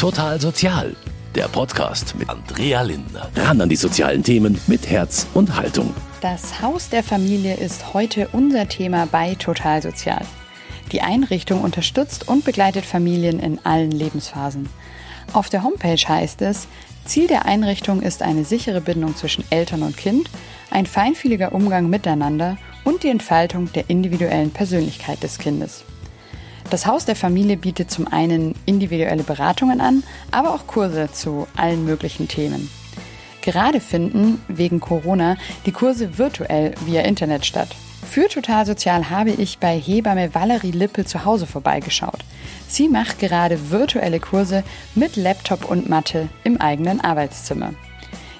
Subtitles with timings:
[0.00, 0.96] Total Sozial,
[1.34, 3.28] der Podcast mit Andrea Lindner.
[3.36, 5.92] Ran an die sozialen Themen mit Herz und Haltung.
[6.22, 10.24] Das Haus der Familie ist heute unser Thema bei Total Sozial.
[10.90, 14.70] Die Einrichtung unterstützt und begleitet Familien in allen Lebensphasen.
[15.34, 16.66] Auf der Homepage heißt es,
[17.04, 20.30] Ziel der Einrichtung ist eine sichere Bindung zwischen Eltern und Kind,
[20.70, 25.84] ein feinfühliger Umgang miteinander und die Entfaltung der individuellen Persönlichkeit des Kindes.
[26.70, 31.84] Das Haus der Familie bietet zum einen individuelle Beratungen an, aber auch Kurse zu allen
[31.84, 32.70] möglichen Themen.
[33.42, 37.74] Gerade finden wegen Corona die Kurse virtuell via Internet statt.
[38.08, 42.20] Für Total Sozial habe ich bei Hebamme Valerie Lippe zu Hause vorbeigeschaut.
[42.68, 44.62] Sie macht gerade virtuelle Kurse
[44.94, 47.72] mit Laptop und Matte im eigenen Arbeitszimmer.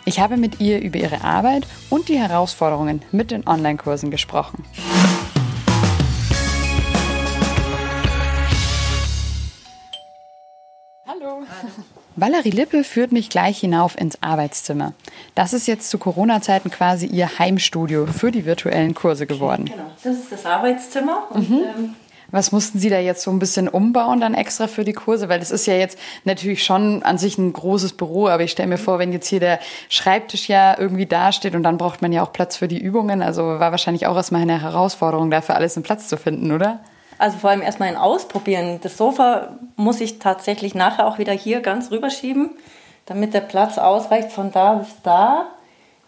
[0.05, 4.65] Ich habe mit ihr über ihre Arbeit und die Herausforderungen mit den Online-Kursen gesprochen.
[12.21, 14.93] Valerie Lippe führt mich gleich hinauf ins Arbeitszimmer.
[15.35, 19.65] Das ist jetzt zu Corona-Zeiten quasi ihr Heimstudio für die virtuellen Kurse geworden.
[19.65, 21.29] Genau, das ist das Arbeitszimmer.
[21.31, 21.57] Und, mhm.
[21.57, 21.95] ähm
[22.33, 25.29] was mussten Sie da jetzt so ein bisschen umbauen dann extra für die Kurse?
[25.29, 28.69] Weil das ist ja jetzt natürlich schon an sich ein großes Büro, aber ich stelle
[28.69, 32.23] mir vor, wenn jetzt hier der Schreibtisch ja irgendwie dasteht und dann braucht man ja
[32.23, 33.21] auch Platz für die Übungen.
[33.21, 36.81] Also war wahrscheinlich auch erstmal eine Herausforderung, dafür alles einen Platz zu finden, oder?
[37.21, 38.81] Also vor allem erstmal ein Ausprobieren.
[38.83, 42.49] Das Sofa muss ich tatsächlich nachher auch wieder hier ganz rüberschieben,
[43.05, 45.47] damit der Platz ausreicht von da bis da.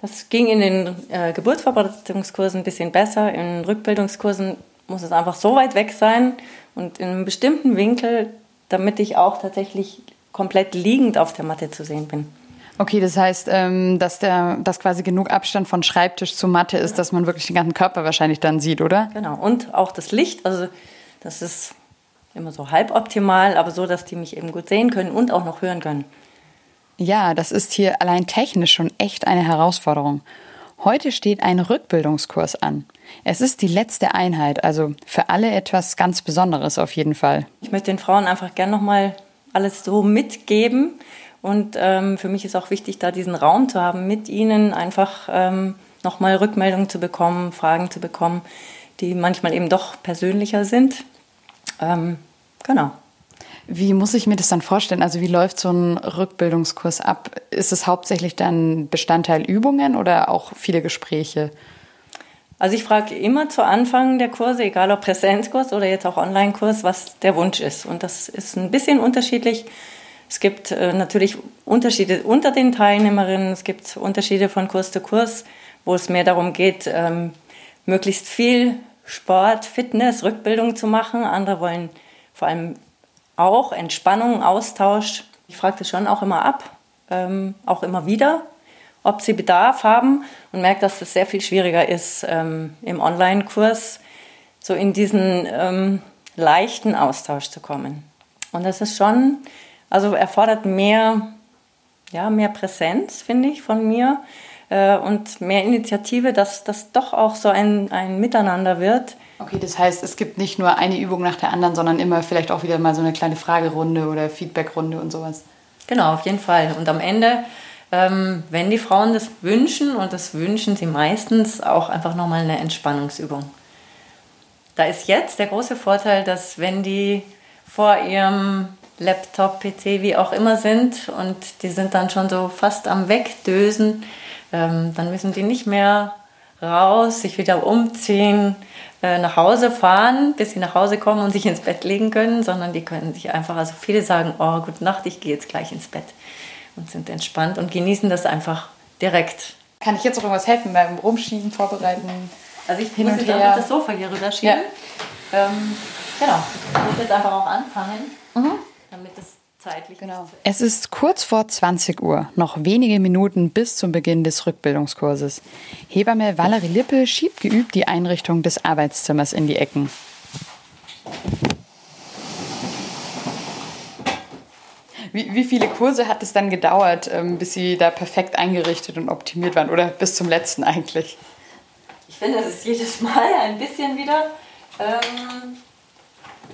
[0.00, 3.30] Das ging in den äh, Geburtsvorbereitungskursen ein bisschen besser.
[3.30, 4.56] In Rückbildungskursen
[4.88, 6.32] muss es einfach so weit weg sein
[6.74, 8.32] und in einem bestimmten Winkel,
[8.70, 10.00] damit ich auch tatsächlich
[10.32, 12.26] komplett liegend auf der Matte zu sehen bin.
[12.78, 16.98] Okay, das heißt, ähm, dass, der, dass quasi genug Abstand von Schreibtisch zu Matte ist,
[16.98, 19.10] dass man wirklich den ganzen Körper wahrscheinlich dann sieht, oder?
[19.12, 19.34] Genau.
[19.34, 20.47] Und auch das Licht.
[20.47, 20.69] Also
[21.23, 21.75] das ist
[22.34, 25.62] immer so halboptimal, aber so, dass die mich eben gut sehen können und auch noch
[25.62, 26.05] hören können.
[26.98, 30.20] Ja, das ist hier allein technisch schon echt eine Herausforderung.
[30.84, 32.84] Heute steht ein Rückbildungskurs an.
[33.25, 37.47] Es ist die letzte Einheit, also für alle etwas ganz Besonderes auf jeden Fall.
[37.61, 39.15] Ich möchte den Frauen einfach gern nochmal
[39.53, 40.94] alles so mitgeben.
[41.41, 45.28] Und ähm, für mich ist auch wichtig, da diesen Raum zu haben, mit ihnen einfach
[45.31, 48.43] ähm, nochmal Rückmeldungen zu bekommen, Fragen zu bekommen,
[49.00, 51.05] die manchmal eben doch persönlicher sind.
[51.81, 52.19] Ähm,
[52.65, 52.91] genau.
[53.66, 55.03] Wie muss ich mir das dann vorstellen?
[55.03, 57.31] Also wie läuft so ein Rückbildungskurs ab?
[57.50, 61.50] Ist es hauptsächlich dann Bestandteil Übungen oder auch viele Gespräche?
[62.59, 66.84] Also ich frage immer zu Anfang der Kurse, egal ob Präsenzkurs oder jetzt auch Online-Kurs,
[66.84, 67.87] was der Wunsch ist.
[67.87, 69.65] Und das ist ein bisschen unterschiedlich.
[70.28, 73.53] Es gibt äh, natürlich Unterschiede unter den Teilnehmerinnen.
[73.53, 75.44] Es gibt Unterschiede von Kurs zu Kurs,
[75.84, 77.32] wo es mehr darum geht, ähm,
[77.84, 81.24] möglichst viel Sport, Fitness, Rückbildung zu machen.
[81.24, 81.90] Andere wollen
[82.34, 82.74] vor allem
[83.36, 85.24] auch Entspannung, Austausch.
[85.48, 86.64] Ich frage das schon auch immer ab,
[87.10, 88.42] ähm, auch immer wieder,
[89.02, 94.00] ob sie Bedarf haben und merke, dass es sehr viel schwieriger ist ähm, im Online-Kurs,
[94.60, 96.02] so in diesen ähm,
[96.36, 98.04] leichten Austausch zu kommen.
[98.52, 99.38] Und das ist schon,
[99.90, 101.28] also erfordert mehr,
[102.12, 104.19] ja, mehr Präsenz, finde ich, von mir
[104.72, 109.16] äh, und mehr Initiative, dass das doch auch so ein, ein Miteinander wird.
[109.38, 112.50] Okay, das heißt, es gibt nicht nur eine Übung nach der anderen, sondern immer vielleicht
[112.50, 115.43] auch wieder mal so eine kleine Fragerunde oder Feedbackrunde und sowas.
[115.88, 116.75] Genau, auf jeden Fall.
[116.78, 117.44] Und am Ende,
[117.91, 122.59] ähm, wenn die Frauen das wünschen, und das wünschen sie meistens, auch einfach nochmal eine
[122.59, 123.44] Entspannungsübung.
[124.75, 127.22] Da ist jetzt der große Vorteil, dass wenn die
[127.66, 128.69] vor ihrem
[128.99, 134.05] Laptop, PC, wie auch immer sind und die sind dann schon so fast am Wegdösen,
[134.52, 136.14] ähm, dann müssen die nicht mehr
[136.62, 138.54] raus, sich wieder umziehen,
[139.02, 142.44] äh, nach Hause fahren, bis sie nach Hause kommen und sich ins Bett legen können,
[142.44, 145.72] sondern die können sich einfach, also viele sagen, oh, gute Nacht, ich gehe jetzt gleich
[145.72, 146.04] ins Bett
[146.76, 148.68] und sind entspannt und genießen das einfach
[149.00, 149.54] direkt.
[149.80, 152.08] Kann ich jetzt noch irgendwas helfen beim Rumschieben, Vorbereiten?
[152.69, 154.58] Also ich Hin muss jetzt einfach das Sofa hier rüberschieben.
[155.32, 155.46] Ja.
[155.46, 155.76] Ähm,
[156.20, 156.38] genau,
[156.72, 158.52] ich muss jetzt einfach auch anfangen, mhm.
[158.90, 159.99] damit das zeitlich.
[159.99, 160.29] Genau.
[160.43, 165.41] Es ist kurz vor 20 Uhr, noch wenige Minuten bis zum Beginn des Rückbildungskurses.
[165.88, 169.91] Hebamme Valerie Lippe schiebt geübt die Einrichtung des Arbeitszimmers in die Ecken.
[175.12, 179.11] Wie, wie, viele Kurse hat es dann gedauert, ähm, bis Sie da perfekt eingerichtet und
[179.11, 179.69] optimiert waren?
[179.69, 181.19] Oder bis zum letzten eigentlich?
[182.08, 184.31] Ich finde, es ist jedes Mal ein bisschen wieder.
[184.79, 185.58] Ähm,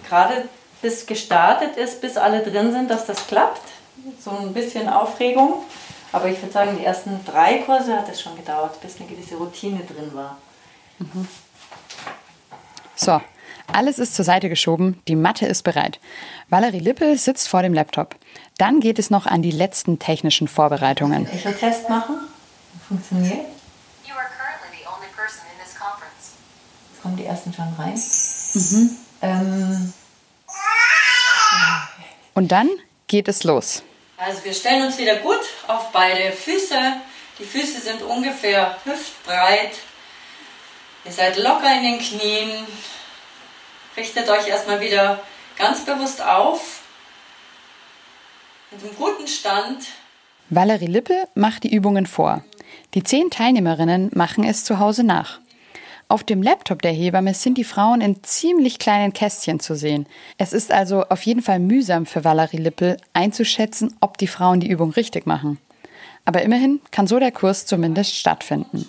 [0.08, 0.48] gerade
[0.82, 3.62] bis gestartet ist, bis alle drin sind, dass das klappt.
[4.20, 5.64] So ein bisschen Aufregung.
[6.12, 9.36] Aber ich würde sagen, die ersten drei Kurse hat es schon gedauert, bis eine gewisse
[9.36, 10.38] Routine drin war.
[10.98, 11.28] Mhm.
[12.96, 13.20] So,
[13.72, 16.00] Alles ist zur Seite geschoben, die Matte ist bereit.
[16.48, 18.16] Valerie Lippe sitzt vor dem Laptop.
[18.56, 21.28] Dann geht es noch an die letzten technischen Vorbereitungen.
[21.30, 22.16] Echo-Test machen.
[22.88, 23.34] Funktioniert.
[23.34, 23.46] Jetzt
[27.02, 28.00] kommen die ersten schon rein.
[28.54, 28.90] Mhm.
[29.22, 29.92] Ähm.
[32.38, 32.70] Und dann
[33.08, 33.82] geht es los.
[34.16, 36.78] Also wir stellen uns wieder gut auf beide Füße.
[37.40, 39.72] Die Füße sind ungefähr hüftbreit.
[41.04, 42.64] Ihr seid locker in den Knien.
[43.96, 45.20] Richtet euch erstmal wieder
[45.58, 46.82] ganz bewusst auf.
[48.70, 49.86] Mit einem guten Stand.
[50.48, 52.44] Valerie Lippe macht die Übungen vor.
[52.94, 55.40] Die zehn Teilnehmerinnen machen es zu Hause nach.
[56.10, 60.06] Auf dem Laptop der Hebamme sind die Frauen in ziemlich kleinen Kästchen zu sehen.
[60.38, 64.70] Es ist also auf jeden Fall mühsam für Valerie Lippel einzuschätzen, ob die Frauen die
[64.70, 65.58] Übung richtig machen.
[66.24, 68.88] Aber immerhin kann so der Kurs zumindest stattfinden.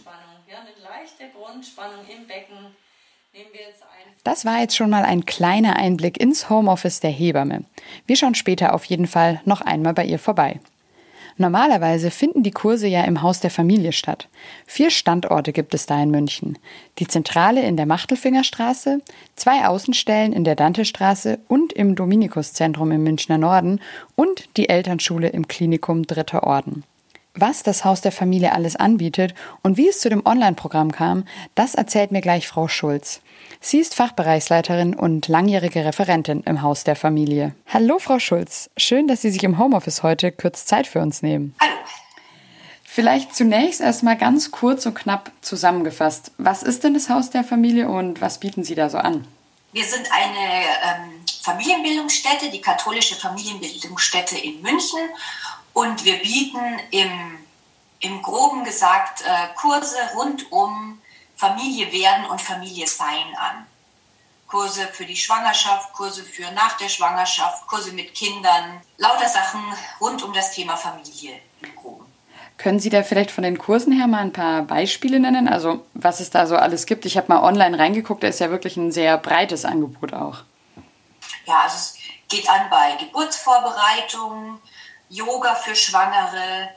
[4.24, 7.65] Das war jetzt schon mal ein kleiner Einblick ins Homeoffice der Hebamme.
[8.06, 10.62] Wir schauen später auf jeden Fall noch einmal bei ihr vorbei.
[11.41, 14.27] Normalerweise finden die Kurse ja im Haus der Familie statt.
[14.65, 16.57] Vier Standorte gibt es da in München.
[17.00, 19.00] Die Zentrale in der Machtelfingerstraße,
[19.38, 23.80] zwei Außenstellen in der Dantestraße und im Dominikuszentrum im Münchner Norden
[24.18, 26.83] und die Elternschule im Klinikum Dritter Orden.
[27.36, 29.33] Was das Haus der Familie alles anbietet
[29.63, 31.24] und wie es zu dem Online-Programm kam,
[31.56, 33.21] das erzählt mir gleich Frau Schulz.
[33.61, 37.56] Sie ist Fachbereichsleiterin und langjährige Referentin im Haus der Familie.
[37.67, 38.69] Hallo, Frau Schulz.
[38.77, 41.53] Schön, dass Sie sich im Homeoffice heute kurz Zeit für uns nehmen.
[41.59, 41.73] Hallo.
[42.85, 46.31] Vielleicht zunächst erstmal ganz kurz und knapp zusammengefasst.
[46.38, 49.27] Was ist denn das Haus der Familie und was bieten Sie da so an?
[49.73, 55.00] Wir sind eine ähm, Familienbildungsstätte, die katholische Familienbildungsstätte in München.
[55.73, 57.39] Und wir bieten im,
[58.00, 61.00] im groben gesagt äh, Kurse rund um
[61.39, 63.65] Familie werden und Familie sein an.
[64.45, 69.62] Kurse für die Schwangerschaft, Kurse für nach der Schwangerschaft, Kurse mit Kindern, lauter Sachen
[70.01, 72.06] rund um das Thema Familie im Groben.
[72.57, 75.47] Können Sie da vielleicht von den Kursen her mal ein paar Beispiele nennen?
[75.47, 77.06] Also was es da so alles gibt?
[77.06, 80.39] Ich habe mal online reingeguckt, da ist ja wirklich ein sehr breites Angebot auch.
[81.45, 81.97] Ja, also es
[82.27, 84.59] geht an bei Geburtsvorbereitung,
[85.07, 86.69] Yoga für Schwangere,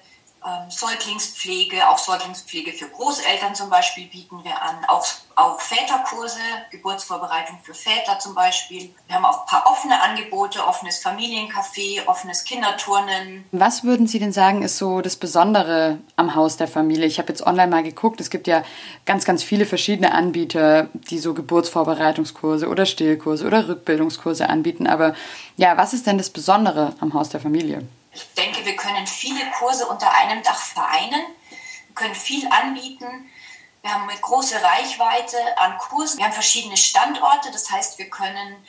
[0.68, 5.06] Säuglingspflege, auch Säuglingspflege für Großeltern zum Beispiel bieten wir an, auch,
[5.36, 6.40] auch Väterkurse,
[6.70, 8.90] Geburtsvorbereitung für Väter zum Beispiel.
[9.06, 13.44] Wir haben auch ein paar offene Angebote, offenes Familiencafé, offenes Kinderturnen.
[13.52, 17.06] Was würden Sie denn sagen, ist so das Besondere am Haus der Familie?
[17.06, 18.64] Ich habe jetzt online mal geguckt, es gibt ja
[19.06, 24.86] ganz, ganz viele verschiedene Anbieter, die so Geburtsvorbereitungskurse oder Stillkurse oder Rückbildungskurse anbieten.
[24.86, 25.14] Aber
[25.56, 27.86] ja, was ist denn das Besondere am Haus der Familie?
[28.14, 31.24] Ich denke, wir können viele Kurse unter einem Dach vereinen.
[31.86, 33.30] Wir können viel anbieten.
[33.82, 36.18] Wir haben eine große Reichweite an Kursen.
[36.18, 37.50] Wir haben verschiedene Standorte.
[37.50, 38.64] Das heißt, wir können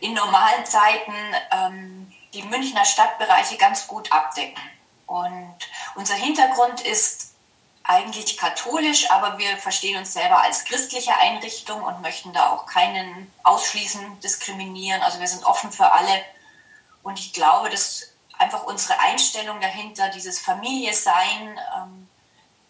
[0.00, 1.14] in normalen Zeiten
[1.52, 4.62] ähm, die Münchner Stadtbereiche ganz gut abdecken.
[5.06, 5.56] Und
[5.96, 7.34] unser Hintergrund ist
[7.82, 13.32] eigentlich katholisch, aber wir verstehen uns selber als christliche Einrichtung und möchten da auch keinen
[13.42, 15.02] ausschließen, diskriminieren.
[15.02, 16.24] Also wir sind offen für alle.
[17.02, 18.09] Und ich glaube, dass
[18.40, 22.08] einfach unsere Einstellung dahinter, dieses Familie-Sein, ähm,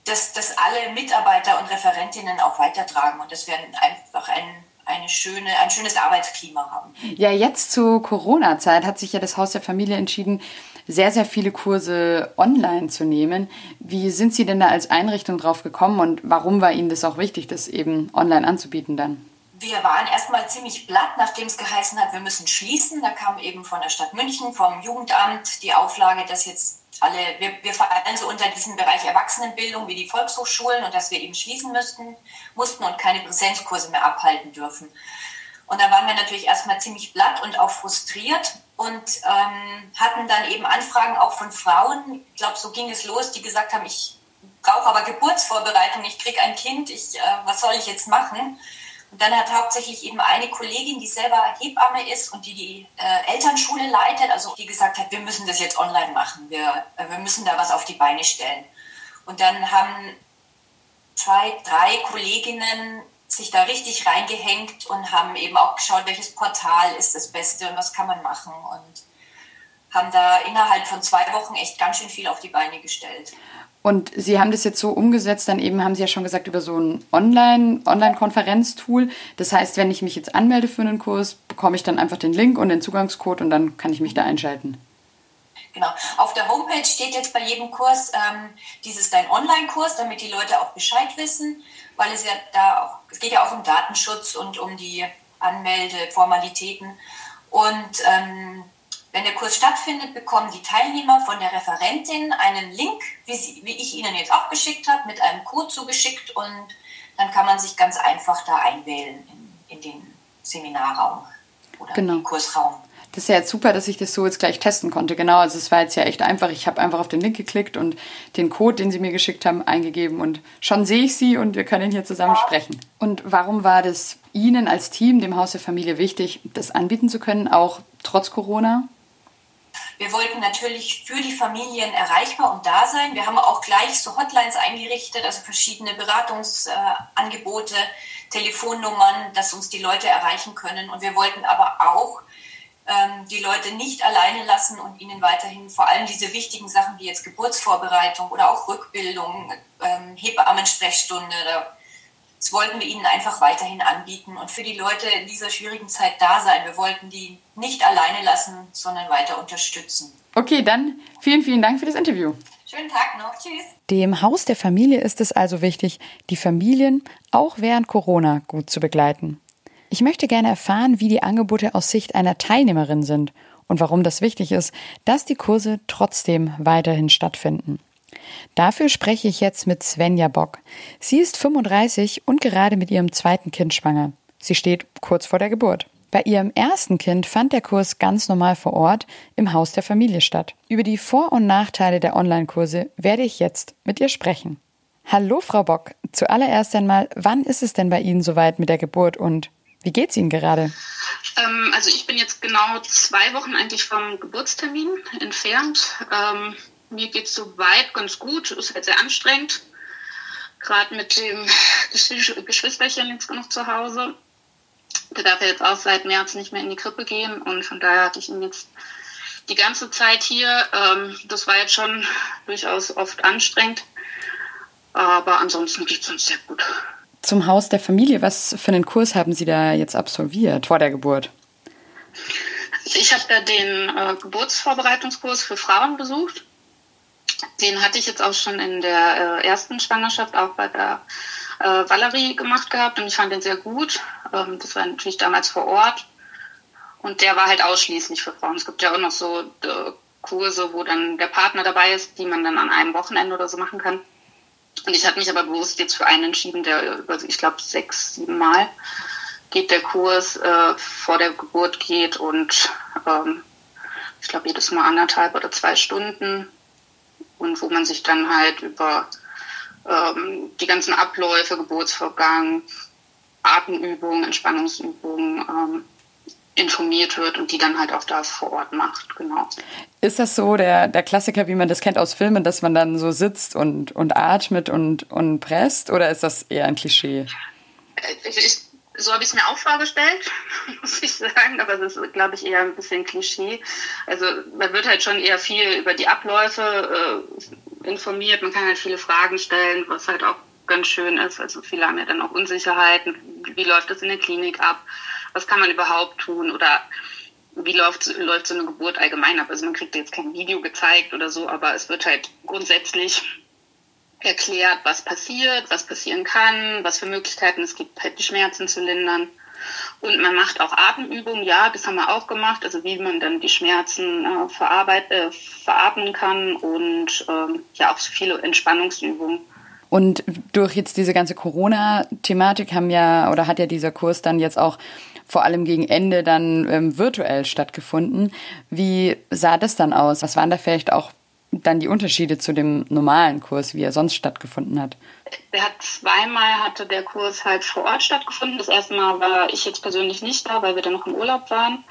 [0.05, 5.50] dass, dass alle Mitarbeiter und Referentinnen auch weitertragen und dass wir einfach ein, eine schöne,
[5.62, 6.94] ein schönes Arbeitsklima haben.
[7.17, 10.43] Ja, jetzt zur Corona-Zeit hat sich ja das Haus der Familie entschieden,
[10.88, 13.49] sehr, sehr viele Kurse online zu nehmen.
[13.78, 17.16] Wie sind Sie denn da als Einrichtung drauf gekommen und warum war Ihnen das auch
[17.16, 19.29] wichtig, das eben online anzubieten dann?
[19.61, 23.02] Wir waren erstmal ziemlich platt, nachdem es geheißen hat, wir müssen schließen.
[23.02, 27.62] Da kam eben von der Stadt München, vom Jugendamt die Auflage, dass jetzt alle, wir,
[27.62, 31.73] wir fallen so unter diesen Bereich Erwachsenenbildung wie die Volkshochschulen und dass wir eben schließen
[31.73, 32.17] müssten,
[32.55, 34.90] mussten und keine Präsenzkurse mehr abhalten dürfen.
[35.67, 40.50] Und da waren wir natürlich erstmal ziemlich platt und auch frustriert und ähm, hatten dann
[40.50, 42.25] eben Anfragen auch von Frauen.
[42.33, 44.17] Ich glaube, so ging es los, die gesagt haben, ich
[44.62, 48.59] brauche aber Geburtsvorbereitung, ich kriege ein Kind, ich, äh, was soll ich jetzt machen?
[49.11, 53.33] Und dann hat hauptsächlich eben eine Kollegin, die selber Hebamme ist und die die äh,
[53.33, 57.19] Elternschule leitet, also die gesagt hat, wir müssen das jetzt online machen, wir, äh, wir
[57.19, 58.64] müssen da was auf die Beine stellen.
[59.26, 60.17] Und dann haben
[61.17, 67.14] zwei, drei Kolleginnen sich da richtig reingehängt und haben eben auch geschaut, welches Portal ist
[67.14, 69.02] das Beste und was kann man machen und
[69.93, 73.33] haben da innerhalb von zwei Wochen echt ganz schön viel auf die Beine gestellt.
[73.82, 76.60] Und Sie haben das jetzt so umgesetzt, dann eben haben Sie ja schon gesagt, über
[76.60, 79.08] so ein Online, Online-Konferenztool.
[79.38, 82.34] Das heißt, wenn ich mich jetzt anmelde für einen Kurs, bekomme ich dann einfach den
[82.34, 84.76] Link und den Zugangscode und dann kann ich mich da einschalten.
[85.72, 85.88] Genau.
[86.18, 88.50] Auf der Homepage steht jetzt bei jedem Kurs, ähm,
[88.84, 91.62] dieses dein Online-Kurs, damit die Leute auch Bescheid wissen,
[91.96, 95.06] weil es ja da auch, es geht ja auch um Datenschutz und um die
[95.38, 96.99] Anmeldeformalitäten.
[97.50, 98.64] Und ähm,
[99.12, 103.76] wenn der Kurs stattfindet, bekommen die Teilnehmer von der Referentin einen Link, wie, sie, wie
[103.76, 106.69] ich Ihnen jetzt auch geschickt habe, mit einem Code zugeschickt und
[107.17, 109.26] dann kann man sich ganz einfach da einwählen
[109.69, 111.25] in, in den Seminarraum
[111.79, 112.14] oder genau.
[112.14, 112.75] den Kursraum.
[113.12, 115.17] Das ist ja jetzt super, dass ich das so jetzt gleich testen konnte.
[115.17, 116.50] Genau, also es war jetzt ja echt einfach.
[116.50, 117.97] Ich habe einfach auf den Link geklickt und
[118.37, 121.64] den Code, den Sie mir geschickt haben, eingegeben und schon sehe ich Sie und wir
[121.64, 122.40] können hier zusammen ja.
[122.40, 122.79] sprechen.
[122.99, 127.19] Und warum war das Ihnen als Team, dem Haus der Familie, wichtig, das anbieten zu
[127.19, 128.88] können, auch trotz Corona?
[129.99, 133.15] Wir wollten natürlich für die Familien erreichbar und da sein.
[133.15, 137.75] Wir haben auch gleich so Hotlines eingerichtet, also verschiedene Beratungsangebote,
[138.31, 140.89] Telefonnummern, dass uns die Leute erreichen können.
[140.91, 142.23] Und wir wollten aber auch
[142.87, 147.07] ähm, die Leute nicht alleine lassen und ihnen weiterhin vor allem diese wichtigen Sachen wie
[147.07, 151.35] jetzt Geburtsvorbereitung oder auch Rückbildung, ähm, Hebammensprechstunde,
[152.40, 156.14] das wollten wir ihnen einfach weiterhin anbieten und für die Leute in dieser schwierigen Zeit
[156.18, 156.64] da sein.
[156.64, 160.12] Wir wollten die nicht alleine lassen, sondern weiter unterstützen.
[160.35, 162.32] Okay, dann vielen, vielen Dank für das Interview.
[162.64, 163.35] Schönen Tag noch.
[163.35, 163.64] Tschüss.
[163.90, 165.99] Dem Haus der Familie ist es also wichtig,
[166.30, 169.40] die Familien auch während Corona gut zu begleiten.
[169.90, 173.32] Ich möchte gerne erfahren, wie die Angebote aus Sicht einer Teilnehmerin sind
[173.66, 174.73] und warum das wichtig ist,
[175.04, 177.80] dass die Kurse trotzdem weiterhin stattfinden.
[178.54, 180.59] Dafür spreche ich jetzt mit Svenja Bock.
[180.99, 184.12] Sie ist 35 und gerade mit ihrem zweiten Kind schwanger.
[184.38, 185.87] Sie steht kurz vor der Geburt.
[186.11, 189.06] Bei ihrem ersten Kind fand der Kurs ganz normal vor Ort
[189.37, 190.54] im Haus der Familie statt.
[190.68, 194.59] Über die Vor- und Nachteile der Online-Kurse werde ich jetzt mit ihr sprechen.
[195.06, 195.92] Hallo, Frau Bock.
[196.12, 199.50] Zuallererst einmal, wann ist es denn bei Ihnen soweit mit der Geburt und
[199.82, 200.73] wie geht es Ihnen gerade?
[201.37, 204.88] Ähm, also ich bin jetzt genau zwei Wochen eigentlich vom Geburtstermin
[205.20, 205.97] entfernt.
[206.12, 206.54] Ähm,
[206.90, 209.62] mir geht es soweit ganz gut, ist halt sehr anstrengend.
[210.59, 211.47] Gerade mit dem
[212.44, 214.14] Geschwisterchen jetzt noch zu Hause.
[215.16, 217.80] Der darf ja jetzt auch seit März nicht mehr in die Krippe gehen und von
[217.80, 218.68] daher hatte ich ihn jetzt
[219.49, 220.66] die ganze Zeit hier.
[220.73, 222.04] Ähm, das war jetzt schon
[222.47, 223.85] durchaus oft anstrengend,
[224.92, 226.62] aber ansonsten geht es uns sehr gut.
[227.23, 230.90] Zum Haus der Familie, was für einen Kurs haben Sie da jetzt absolviert vor der
[230.90, 231.30] Geburt?
[232.85, 236.44] Ich habe da den äh, Geburtsvorbereitungskurs für Frauen besucht
[237.61, 241.00] den hatte ich jetzt auch schon in der äh, ersten Schwangerschaft auch bei der
[241.61, 244.00] äh, Valerie gemacht gehabt und ich fand den sehr gut.
[244.32, 246.06] Ähm, das war natürlich damals vor Ort.
[247.02, 248.56] Und der war halt ausschließlich für Frauen.
[248.56, 252.26] Es gibt ja auch noch so äh, Kurse, wo dann der Partner dabei ist, die
[252.26, 254.00] man dann an einem Wochenende oder so machen kann.
[254.87, 258.14] Und ich hatte mich aber bewusst jetzt für einen entschieden, der über, ich glaube, sechs,
[258.14, 258.68] sieben Mal
[259.50, 262.70] geht der Kurs äh, vor der Geburt geht und
[263.06, 263.42] ähm,
[264.23, 266.49] ich glaube jedes Mal anderthalb oder zwei Stunden
[267.40, 269.09] und wo man sich dann halt über
[269.88, 272.62] ähm, die ganzen Abläufe, Geburtsvorgang,
[273.42, 275.85] Atemübungen, Entspannungsübungen ähm,
[276.54, 279.49] informiert wird und die dann halt auch da vor Ort macht, genau.
[280.02, 282.99] Ist das so der, der Klassiker, wie man das kennt aus Filmen, dass man dann
[282.99, 287.26] so sitzt und, und atmet und, und presst oder ist das eher ein Klischee?
[287.97, 288.61] Äh, ich,
[289.00, 290.30] so habe ich es mir auch vorgestellt,
[290.80, 293.61] muss ich sagen, aber das ist, glaube ich, eher ein bisschen Klischee.
[294.07, 294.26] Also
[294.57, 297.25] man wird halt schon eher viel über die Abläufe
[297.85, 301.40] äh, informiert, man kann halt viele Fragen stellen, was halt auch ganz schön ist.
[301.40, 303.16] Also viele haben ja dann auch Unsicherheiten,
[303.54, 304.80] wie läuft das in der Klinik ab,
[305.33, 306.83] was kann man überhaupt tun oder
[307.57, 309.47] wie läuft, läuft so eine Geburt allgemein ab.
[309.50, 313.23] Also man kriegt jetzt kein Video gezeigt oder so, aber es wird halt grundsätzlich
[314.21, 318.85] erklärt, was passiert, was passieren kann, was für Möglichkeiten es gibt, halt die Schmerzen zu
[318.85, 319.29] lindern.
[320.00, 323.41] Und man macht auch Atemübungen, ja, das haben wir auch gemacht, also wie man dann
[323.41, 329.41] die Schmerzen äh, verarbeit, äh, veratmen kann und ähm, ja auch so viele Entspannungsübungen.
[329.91, 330.23] Und
[330.53, 334.79] durch jetzt diese ganze Corona-Thematik haben ja oder hat ja dieser Kurs dann jetzt auch
[335.27, 338.33] vor allem gegen Ende dann ähm, virtuell stattgefunden.
[338.71, 340.23] Wie sah das dann aus?
[340.23, 341.12] Was waren da vielleicht auch
[341.52, 344.97] dann die Unterschiede zu dem normalen Kurs, wie er sonst stattgefunden hat?
[345.52, 348.59] Der hat zweimal hatte der Kurs halt vor Ort stattgefunden.
[348.59, 351.50] Das erste Mal war ich jetzt persönlich nicht da, weil wir dann noch im Urlaub
[351.50, 351.85] waren.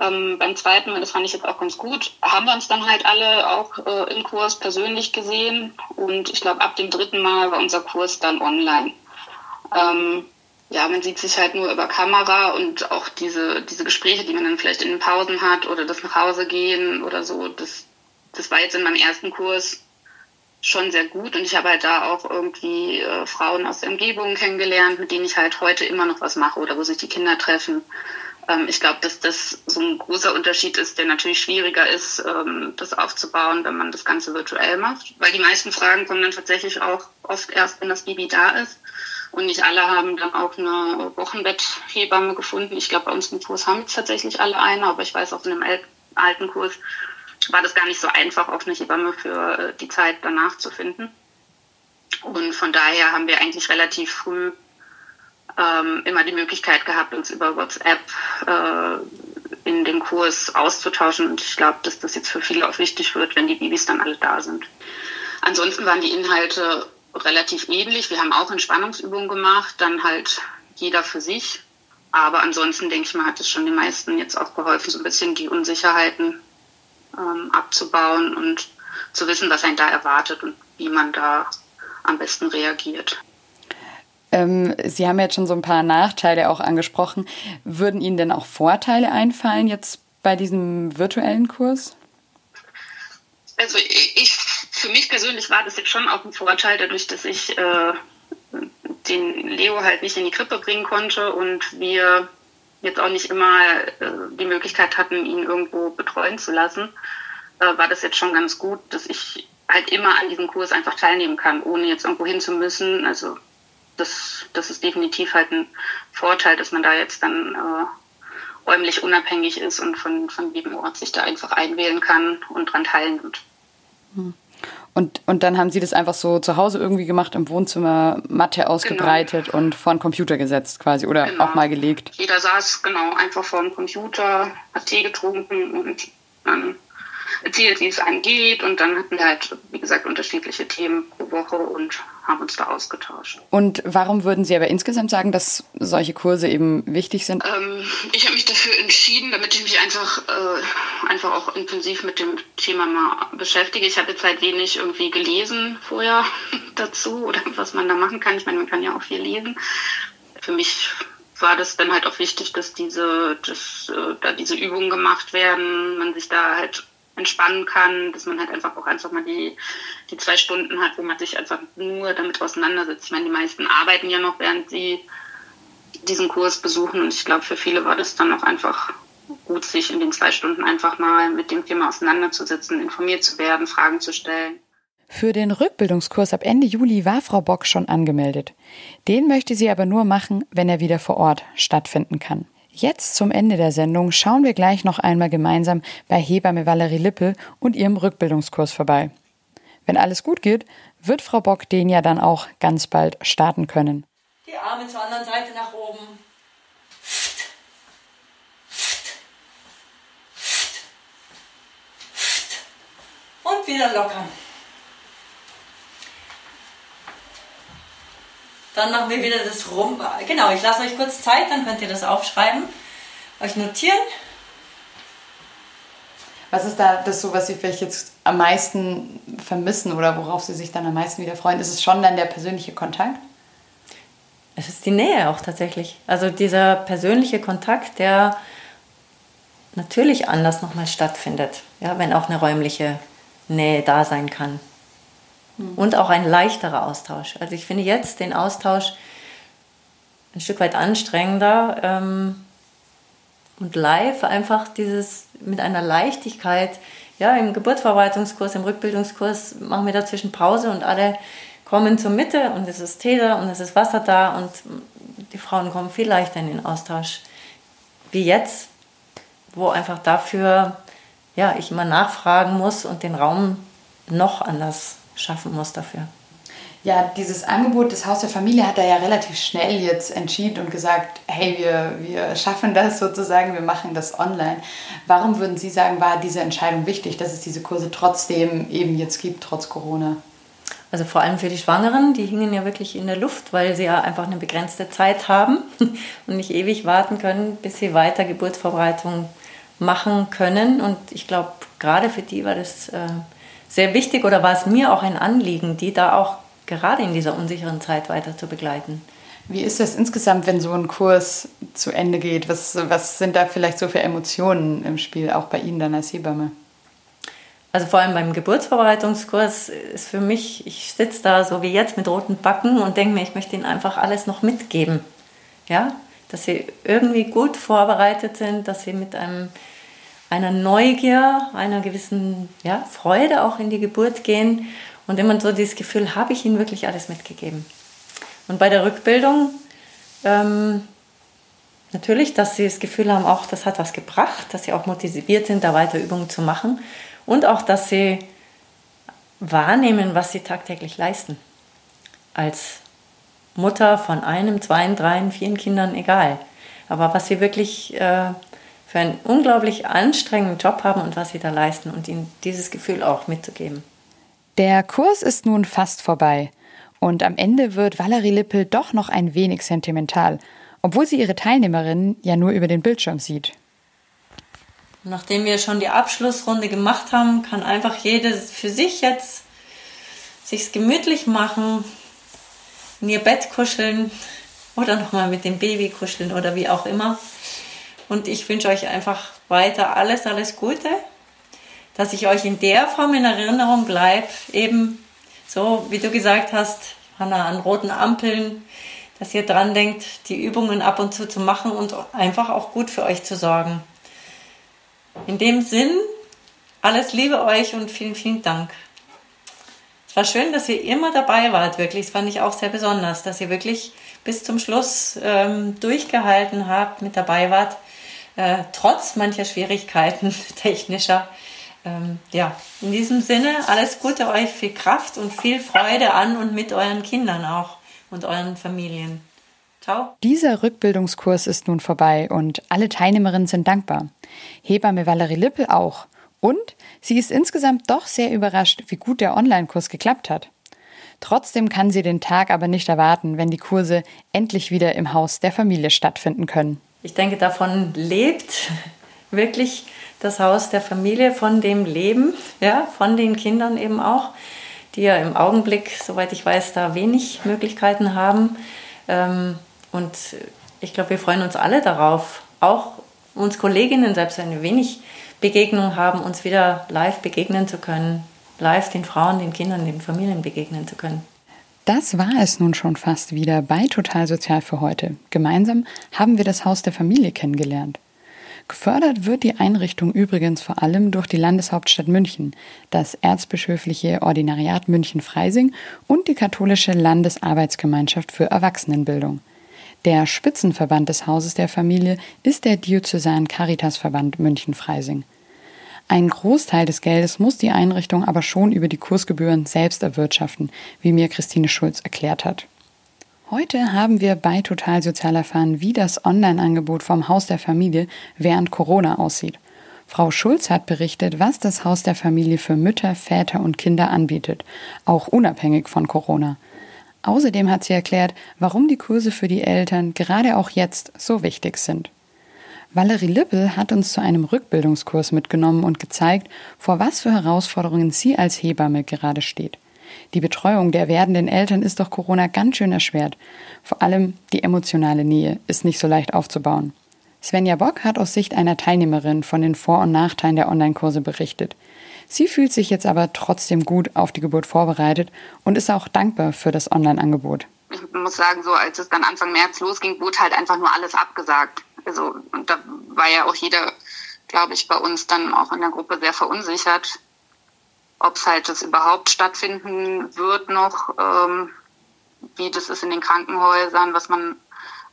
[0.00, 2.88] Ähm, beim zweiten Mal, das fand ich jetzt auch ganz gut, haben wir uns dann
[2.88, 5.72] halt alle auch äh, im Kurs persönlich gesehen.
[5.96, 8.92] Und ich glaube, ab dem dritten Mal war unser Kurs dann online.
[9.74, 10.24] Ähm,
[10.70, 14.44] ja, man sieht sich halt nur über Kamera und auch diese, diese Gespräche, die man
[14.44, 17.86] dann vielleicht in den Pausen hat oder das nach Hause gehen oder so, das,
[18.32, 19.82] das war jetzt in meinem ersten Kurs
[20.60, 24.34] schon sehr gut und ich habe halt da auch irgendwie äh, Frauen aus der Umgebung
[24.34, 27.38] kennengelernt, mit denen ich halt heute immer noch was mache oder wo sich die Kinder
[27.38, 27.82] treffen.
[28.48, 32.72] Ähm, ich glaube, dass das so ein großer Unterschied ist, der natürlich schwieriger ist, ähm,
[32.76, 36.80] das aufzubauen, wenn man das Ganze virtuell macht, weil die meisten Fragen kommen dann tatsächlich
[36.82, 38.80] auch oft erst, wenn das Baby da ist
[39.30, 42.76] Und nicht alle haben dann auch eine Wochenbetthebamme gefunden.
[42.76, 45.44] Ich glaube, bei uns im Kurs haben es tatsächlich alle eine, aber ich weiß, auf
[45.44, 45.62] einem
[46.14, 46.72] alten Kurs
[47.50, 50.70] war das gar nicht so einfach, auch eine Hebamme für äh, die Zeit danach zu
[50.70, 51.10] finden.
[52.22, 54.52] Und von daher haben wir eigentlich relativ früh
[55.56, 58.00] ähm, immer die Möglichkeit gehabt, uns über WhatsApp
[58.46, 61.30] äh, in den Kurs auszutauschen.
[61.30, 64.00] Und ich glaube, dass das jetzt für viele auch wichtig wird, wenn die Babys dann
[64.00, 64.64] alle da sind.
[65.40, 68.10] Ansonsten waren die Inhalte relativ ähnlich.
[68.10, 70.40] Wir haben auch Entspannungsübungen gemacht, dann halt
[70.76, 71.60] jeder für sich.
[72.10, 75.04] Aber ansonsten denke ich mal, hat es schon den meisten jetzt auch geholfen, so ein
[75.04, 76.40] bisschen die Unsicherheiten
[77.18, 78.68] ähm, abzubauen und
[79.12, 81.46] zu wissen, was einen da erwartet und wie man da
[82.04, 83.18] am besten reagiert.
[84.30, 87.28] Ähm, Sie haben jetzt schon so ein paar Nachteile auch angesprochen.
[87.64, 91.96] Würden Ihnen denn auch Vorteile einfallen jetzt bei diesem virtuellen Kurs?
[93.56, 94.36] Also ich,
[94.70, 97.92] für mich persönlich war das jetzt schon auch ein Vorteil, dadurch, dass ich äh,
[99.08, 102.28] den Leo halt nicht in die Krippe bringen konnte und wir
[102.82, 103.60] jetzt auch nicht immer
[104.00, 106.88] äh, die Möglichkeit hatten, ihn irgendwo betreuen zu lassen,
[107.60, 110.94] äh, war das jetzt schon ganz gut, dass ich halt immer an diesem Kurs einfach
[110.94, 113.04] teilnehmen kann, ohne jetzt irgendwo hin zu müssen.
[113.04, 113.36] Also
[113.96, 115.68] das, das ist definitiv halt ein
[116.12, 120.96] Vorteil, dass man da jetzt dann äh, räumlich unabhängig ist und von, von jedem Ort
[120.96, 123.40] sich da einfach einwählen kann und dran teilnimmt.
[124.14, 124.34] Hm.
[124.98, 128.68] Und, und dann haben Sie das einfach so zu Hause irgendwie gemacht, im Wohnzimmer Matte
[128.68, 129.58] ausgebreitet genau.
[129.58, 131.44] und vor den Computer gesetzt quasi oder genau.
[131.44, 132.10] auch mal gelegt?
[132.14, 136.08] Jeder saß genau einfach vor dem Computer, hat Tee getrunken und
[136.42, 136.74] dann
[137.44, 138.64] erzählt, wie es einem geht.
[138.64, 142.66] Und dann hatten wir halt, wie gesagt, unterschiedliche Themen pro Woche und haben uns da
[142.66, 143.40] ausgetauscht.
[143.50, 147.42] Und warum würden Sie aber insgesamt sagen, dass solche Kurse eben wichtig sind?
[147.44, 152.18] Ähm, ich habe mich dafür entschieden, damit ich mich einfach, äh, einfach auch intensiv mit
[152.18, 153.86] dem Thema mal beschäftige.
[153.86, 156.24] Ich habe jetzt halt wenig irgendwie gelesen vorher
[156.74, 158.36] dazu oder was man da machen kann.
[158.36, 159.58] Ich meine, man kann ja auch viel lesen.
[160.40, 160.90] Für mich
[161.40, 165.98] war das dann halt auch wichtig, dass diese, dass äh, da diese Übungen gemacht werden,
[165.98, 166.84] man sich da halt
[167.18, 169.56] entspannen kann, dass man halt einfach auch einfach mal die,
[170.10, 173.06] die zwei Stunden hat, wo man sich einfach nur damit auseinandersetzt.
[173.06, 175.00] Ich meine, die meisten arbeiten ja noch, während sie
[176.08, 178.92] diesen Kurs besuchen und ich glaube, für viele war das dann auch einfach
[179.44, 183.66] gut, sich in den zwei Stunden einfach mal mit dem Thema auseinanderzusetzen, informiert zu werden,
[183.66, 184.60] Fragen zu stellen.
[185.10, 188.52] Für den Rückbildungskurs ab Ende Juli war Frau Bock schon angemeldet.
[189.08, 192.46] Den möchte sie aber nur machen, wenn er wieder vor Ort stattfinden kann.
[192.80, 197.34] Jetzt zum Ende der Sendung schauen wir gleich noch einmal gemeinsam bei Hebamme Valerie Lippel
[197.58, 199.10] und ihrem Rückbildungskurs vorbei.
[199.84, 200.64] Wenn alles gut geht,
[201.02, 204.04] wird Frau Bock den ja dann auch ganz bald starten können.
[204.46, 205.98] Die Arme zur anderen Seite nach oben.
[213.42, 214.28] Und wieder lockern.
[218.78, 220.00] Dann machen wir wieder das Rum.
[220.28, 222.62] Genau, ich lasse euch kurz Zeit, dann könnt ihr das aufschreiben,
[223.40, 223.98] euch notieren.
[226.52, 230.54] Was ist da das so, was Sie vielleicht jetzt am meisten vermissen oder worauf Sie
[230.54, 231.58] sich dann am meisten wieder freuen?
[231.58, 233.18] Ist es schon dann der persönliche Kontakt?
[234.54, 235.98] Es ist die Nähe auch tatsächlich.
[236.06, 238.36] Also dieser persönliche Kontakt, der
[239.74, 243.00] natürlich anders nochmal stattfindet, ja, wenn auch eine räumliche
[243.48, 244.60] Nähe da sein kann.
[245.58, 245.74] Mhm.
[245.74, 247.36] Und auch ein leichterer Austausch.
[247.40, 248.94] Also ich finde jetzt den Austausch
[250.34, 252.44] ein Stück weit anstrengender ähm,
[253.60, 256.78] und live einfach dieses mit einer Leichtigkeit.
[257.18, 261.18] Ja, im Geburtsverarbeitungskurs, im Rückbildungskurs machen wir dazwischen Pause und alle
[261.64, 264.50] kommen zur Mitte und es ist Tee da und es ist Wasser da und
[265.32, 267.20] die Frauen kommen viel leichter in den Austausch
[268.12, 268.68] wie jetzt,
[269.54, 270.76] wo einfach dafür
[271.36, 273.64] ja, ich immer nachfragen muss und den Raum
[274.08, 276.08] noch anders schaffen muss dafür.
[276.84, 280.70] Ja, dieses Angebot des Haus der Familie hat er ja relativ schnell jetzt entschieden und
[280.70, 284.58] gesagt, hey, wir, wir schaffen das sozusagen, wir machen das online.
[285.06, 289.20] Warum würden Sie sagen, war diese Entscheidung wichtig, dass es diese Kurse trotzdem eben jetzt
[289.20, 290.18] gibt, trotz Corona?
[290.90, 293.84] Also vor allem für die Schwangeren, die hingen ja wirklich in der Luft, weil sie
[293.84, 295.58] ja einfach eine begrenzte Zeit haben
[296.26, 299.28] und nicht ewig warten können, bis sie weiter Geburtsvorbereitung
[299.78, 300.80] machen können.
[300.80, 303.08] Und ich glaube, gerade für die war das äh,
[303.68, 307.36] sehr wichtig oder war es mir auch ein Anliegen, die da auch gerade in dieser
[307.36, 309.02] unsicheren Zeit weiter zu begleiten.
[309.48, 312.48] Wie ist das insgesamt, wenn so ein Kurs zu Ende geht?
[312.48, 316.12] Was, was sind da vielleicht so für Emotionen im Spiel, auch bei Ihnen dann als
[316.12, 316.50] Hebamme?
[317.72, 322.08] Also vor allem beim Geburtsvorbereitungskurs ist für mich, ich sitze da so wie jetzt mit
[322.08, 325.00] roten Backen und denke mir, ich möchte Ihnen einfach alles noch mitgeben.
[325.68, 325.92] Ja,
[326.30, 329.48] dass Sie irgendwie gut vorbereitet sind, dass Sie mit einem
[330.30, 334.68] einer Neugier, einer gewissen ja, Freude auch in die Geburt gehen
[335.06, 337.64] und immer so dieses Gefühl, habe ich ihnen wirklich alles mitgegeben.
[338.46, 339.50] Und bei der Rückbildung
[340.24, 340.86] ähm,
[341.92, 345.46] natürlich, dass sie das Gefühl haben, auch das hat was gebracht, dass sie auch motiviert
[345.46, 346.80] sind, da weiter Übungen zu machen
[347.26, 348.18] und auch, dass sie
[349.40, 351.38] wahrnehmen, was sie tagtäglich leisten.
[352.34, 352.80] Als
[353.54, 356.38] Mutter von einem, zwei, drei, vier Kindern, egal.
[356.88, 358.30] Aber was sie wirklich äh,
[358.88, 363.02] für einen unglaublich anstrengenden Job haben und was sie da leisten und ihnen dieses Gefühl
[363.02, 363.84] auch mitzugeben.
[364.56, 366.50] Der Kurs ist nun fast vorbei.
[366.98, 370.38] Und am Ende wird Valerie Lippel doch noch ein wenig sentimental,
[370.80, 373.52] obwohl sie ihre Teilnehmerinnen ja nur über den Bildschirm sieht.
[375.04, 379.42] Nachdem wir schon die Abschlussrunde gemacht haben, kann einfach jede für sich jetzt
[380.44, 381.84] sich's gemütlich machen,
[383.02, 384.10] in ihr Bett kuscheln
[384.76, 387.18] oder nochmal mit dem Baby kuscheln oder wie auch immer.
[388.08, 390.88] Und ich wünsche euch einfach weiter alles, alles Gute,
[391.96, 395.04] dass ich euch in der Form in Erinnerung bleibe, eben
[395.46, 398.64] so wie du gesagt hast, Hanna, an roten Ampeln,
[399.18, 402.90] dass ihr dran denkt, die Übungen ab und zu zu machen und einfach auch gut
[402.90, 403.82] für euch zu sorgen.
[405.26, 405.90] In dem Sinn,
[406.82, 408.70] alles Liebe euch und vielen, vielen Dank.
[410.08, 412.06] Es war schön, dass ihr immer dabei wart, wirklich.
[412.06, 413.92] Das fand ich auch sehr besonders, dass ihr wirklich
[414.22, 417.76] bis zum Schluss ähm, durchgehalten habt, mit dabei wart,
[418.38, 421.28] äh, trotz mancher Schwierigkeiten technischer.
[421.84, 426.54] Ähm, ja, in diesem Sinne, alles Gute euch, viel Kraft und viel Freude an und
[426.54, 427.78] mit euren Kindern auch
[428.10, 429.20] und euren Familien.
[429.80, 430.14] Ciao.
[430.22, 434.08] Dieser Rückbildungskurs ist nun vorbei und alle Teilnehmerinnen sind dankbar.
[434.62, 436.06] Hebamme Valerie Lippel auch.
[436.40, 440.50] Und sie ist insgesamt doch sehr überrascht, wie gut der Online-Kurs geklappt hat.
[441.18, 445.40] Trotzdem kann sie den Tag aber nicht erwarten, wenn die Kurse endlich wieder im Haus
[445.40, 446.80] der Familie stattfinden können.
[447.08, 448.70] Ich denke, davon lebt
[449.30, 449.86] wirklich
[450.20, 454.32] das Haus der Familie, von dem Leben, ja, von den Kindern eben auch,
[454.94, 458.56] die ja im Augenblick, soweit ich weiß, da wenig Möglichkeiten haben.
[459.08, 459.58] Ähm,
[459.90, 460.12] und
[460.80, 462.92] ich glaube, wir freuen uns alle darauf, auch
[463.34, 465.00] uns Kolleginnen, selbst wenn wir wenig
[465.40, 468.22] Begegnung haben, uns wieder live begegnen zu können,
[468.58, 471.26] live den Frauen, den Kindern, den Familien begegnen zu können.
[471.88, 475.16] Das war es nun schon fast wieder bei Total Sozial für heute.
[475.30, 477.98] Gemeinsam haben wir das Haus der Familie kennengelernt.
[478.68, 482.54] Gefördert wird die Einrichtung übrigens vor allem durch die Landeshauptstadt München,
[482.90, 485.72] das Erzbischöfliche Ordinariat München-Freising
[486.06, 489.40] und die Katholische Landesarbeitsgemeinschaft für Erwachsenenbildung.
[490.04, 495.24] Der Spitzenverband des Hauses der Familie ist der Diözesan Caritasverband München-Freising.
[496.10, 500.70] Ein Großteil des Geldes muss die Einrichtung aber schon über die Kursgebühren selbst erwirtschaften,
[501.02, 502.66] wie mir Christine Schulz erklärt hat.
[503.50, 508.06] Heute haben wir bei Total Sozial erfahren, wie das Online-Angebot vom Haus der Familie
[508.38, 509.58] während Corona aussieht.
[510.06, 514.64] Frau Schulz hat berichtet, was das Haus der Familie für Mütter, Väter und Kinder anbietet,
[515.04, 516.56] auch unabhängig von Corona.
[517.22, 521.76] Außerdem hat sie erklärt, warum die Kurse für die Eltern gerade auch jetzt so wichtig
[521.76, 522.10] sind.
[522.94, 526.48] Valerie Lippel hat uns zu einem Rückbildungskurs mitgenommen und gezeigt,
[526.78, 529.78] vor was für Herausforderungen sie als Hebamme gerade steht.
[530.32, 533.36] Die Betreuung der werdenden Eltern ist durch Corona ganz schön erschwert.
[533.82, 536.94] Vor allem die emotionale Nähe ist nicht so leicht aufzubauen.
[537.42, 541.76] Svenja Bock hat aus Sicht einer Teilnehmerin von den Vor- und Nachteilen der Online-Kurse berichtet.
[542.26, 545.30] Sie fühlt sich jetzt aber trotzdem gut auf die Geburt vorbereitet
[545.62, 547.66] und ist auch dankbar für das Online-Angebot.
[547.90, 551.14] Ich muss sagen, so als es dann Anfang März losging, wurde halt einfach nur alles
[551.14, 551.84] abgesagt.
[552.08, 553.92] Also, und da war ja auch jeder,
[554.48, 557.20] glaube ich, bei uns dann auch in der Gruppe sehr verunsichert,
[558.18, 561.70] ob es halt das überhaupt stattfinden wird noch, ähm,
[562.56, 564.56] wie das ist in den Krankenhäusern, was man,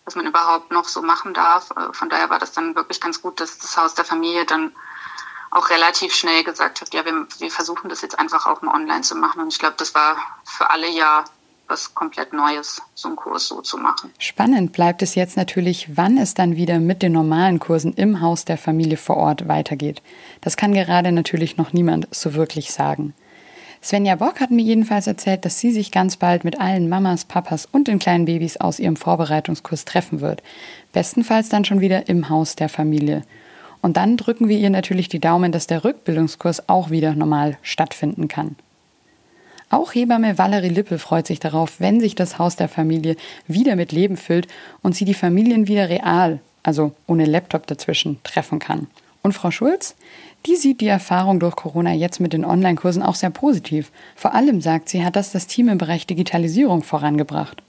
[0.05, 1.71] was man überhaupt noch so machen darf.
[1.71, 4.73] Äh, von daher war das dann wirklich ganz gut, dass das Haus der Familie dann
[5.51, 9.01] auch relativ schnell gesagt hat, ja, wir, wir versuchen das jetzt einfach auch mal online
[9.01, 9.41] zu machen.
[9.41, 11.23] Und ich glaube, das war für alle ja
[11.67, 14.12] was komplett Neues, so einen Kurs so zu machen.
[14.19, 18.45] Spannend bleibt es jetzt natürlich, wann es dann wieder mit den normalen Kursen im Haus
[18.45, 20.01] der Familie vor Ort weitergeht.
[20.41, 23.13] Das kann gerade natürlich noch niemand so wirklich sagen.
[23.86, 27.67] Svenja Bock hat mir jedenfalls erzählt, dass sie sich ganz bald mit allen Mamas, Papas
[27.67, 30.41] und den kleinen Babys aus ihrem Vorbereitungskurs treffen wird.
[30.91, 33.21] Bestenfalls dann schon wieder im Haus der Familie.
[33.84, 38.28] Und dann drücken wir ihr natürlich die Daumen, dass der Rückbildungskurs auch wieder normal stattfinden
[38.28, 38.56] kann.
[39.69, 43.15] Auch Hebamme Valerie Lippe freut sich darauf, wenn sich das Haus der Familie
[43.47, 44.47] wieder mit Leben füllt
[44.82, 48.88] und sie die Familien wieder real, also ohne Laptop dazwischen, treffen kann.
[49.23, 49.95] Und Frau Schulz,
[50.45, 53.91] die sieht die Erfahrung durch Corona jetzt mit den Online-Kursen auch sehr positiv.
[54.15, 57.63] Vor allem, sagt sie, hat das das Team im Bereich Digitalisierung vorangebracht.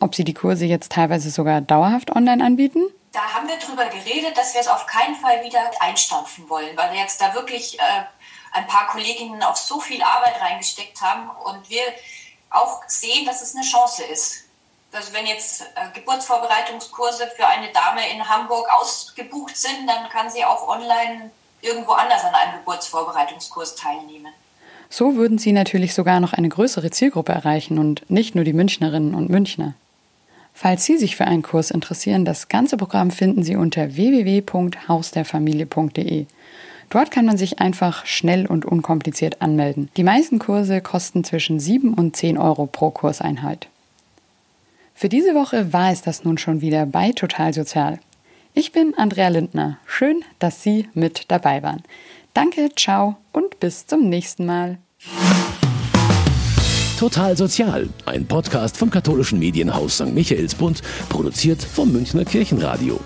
[0.00, 2.80] Ob sie die Kurse jetzt teilweise sogar dauerhaft online anbieten?
[3.12, 6.96] Da haben wir drüber geredet, dass wir es auf keinen Fall wieder einstampfen wollen, weil
[6.96, 8.02] jetzt da wirklich äh,
[8.52, 11.82] ein paar Kolleginnen auch so viel Arbeit reingesteckt haben und wir
[12.50, 14.44] auch sehen, dass es eine Chance ist.
[14.92, 20.44] Also wenn jetzt äh, Geburtsvorbereitungskurse für eine Dame in Hamburg ausgebucht sind, dann kann sie
[20.44, 21.30] auch online
[21.60, 24.32] irgendwo anders an einem Geburtsvorbereitungskurs teilnehmen.
[24.90, 29.14] So würden Sie natürlich sogar noch eine größere Zielgruppe erreichen und nicht nur die Münchnerinnen
[29.14, 29.74] und Münchner.
[30.54, 36.24] Falls Sie sich für einen Kurs interessieren, das ganze Programm finden Sie unter www.hausderfamilie.de.
[36.90, 39.90] Dort kann man sich einfach schnell und unkompliziert anmelden.
[39.96, 43.68] Die meisten Kurse kosten zwischen 7 und 10 Euro pro Kurseinheit.
[44.94, 48.00] Für diese Woche war es das nun schon wieder bei Total Sozial.
[48.54, 49.78] Ich bin Andrea Lindner.
[49.86, 51.82] Schön, dass Sie mit dabei waren.
[52.34, 54.78] Danke, ciao und bis zum nächsten Mal.
[56.98, 60.12] Total Sozial, ein Podcast vom katholischen Medienhaus St.
[60.12, 62.98] Michaelsbund, produziert vom Münchner Kirchenradio.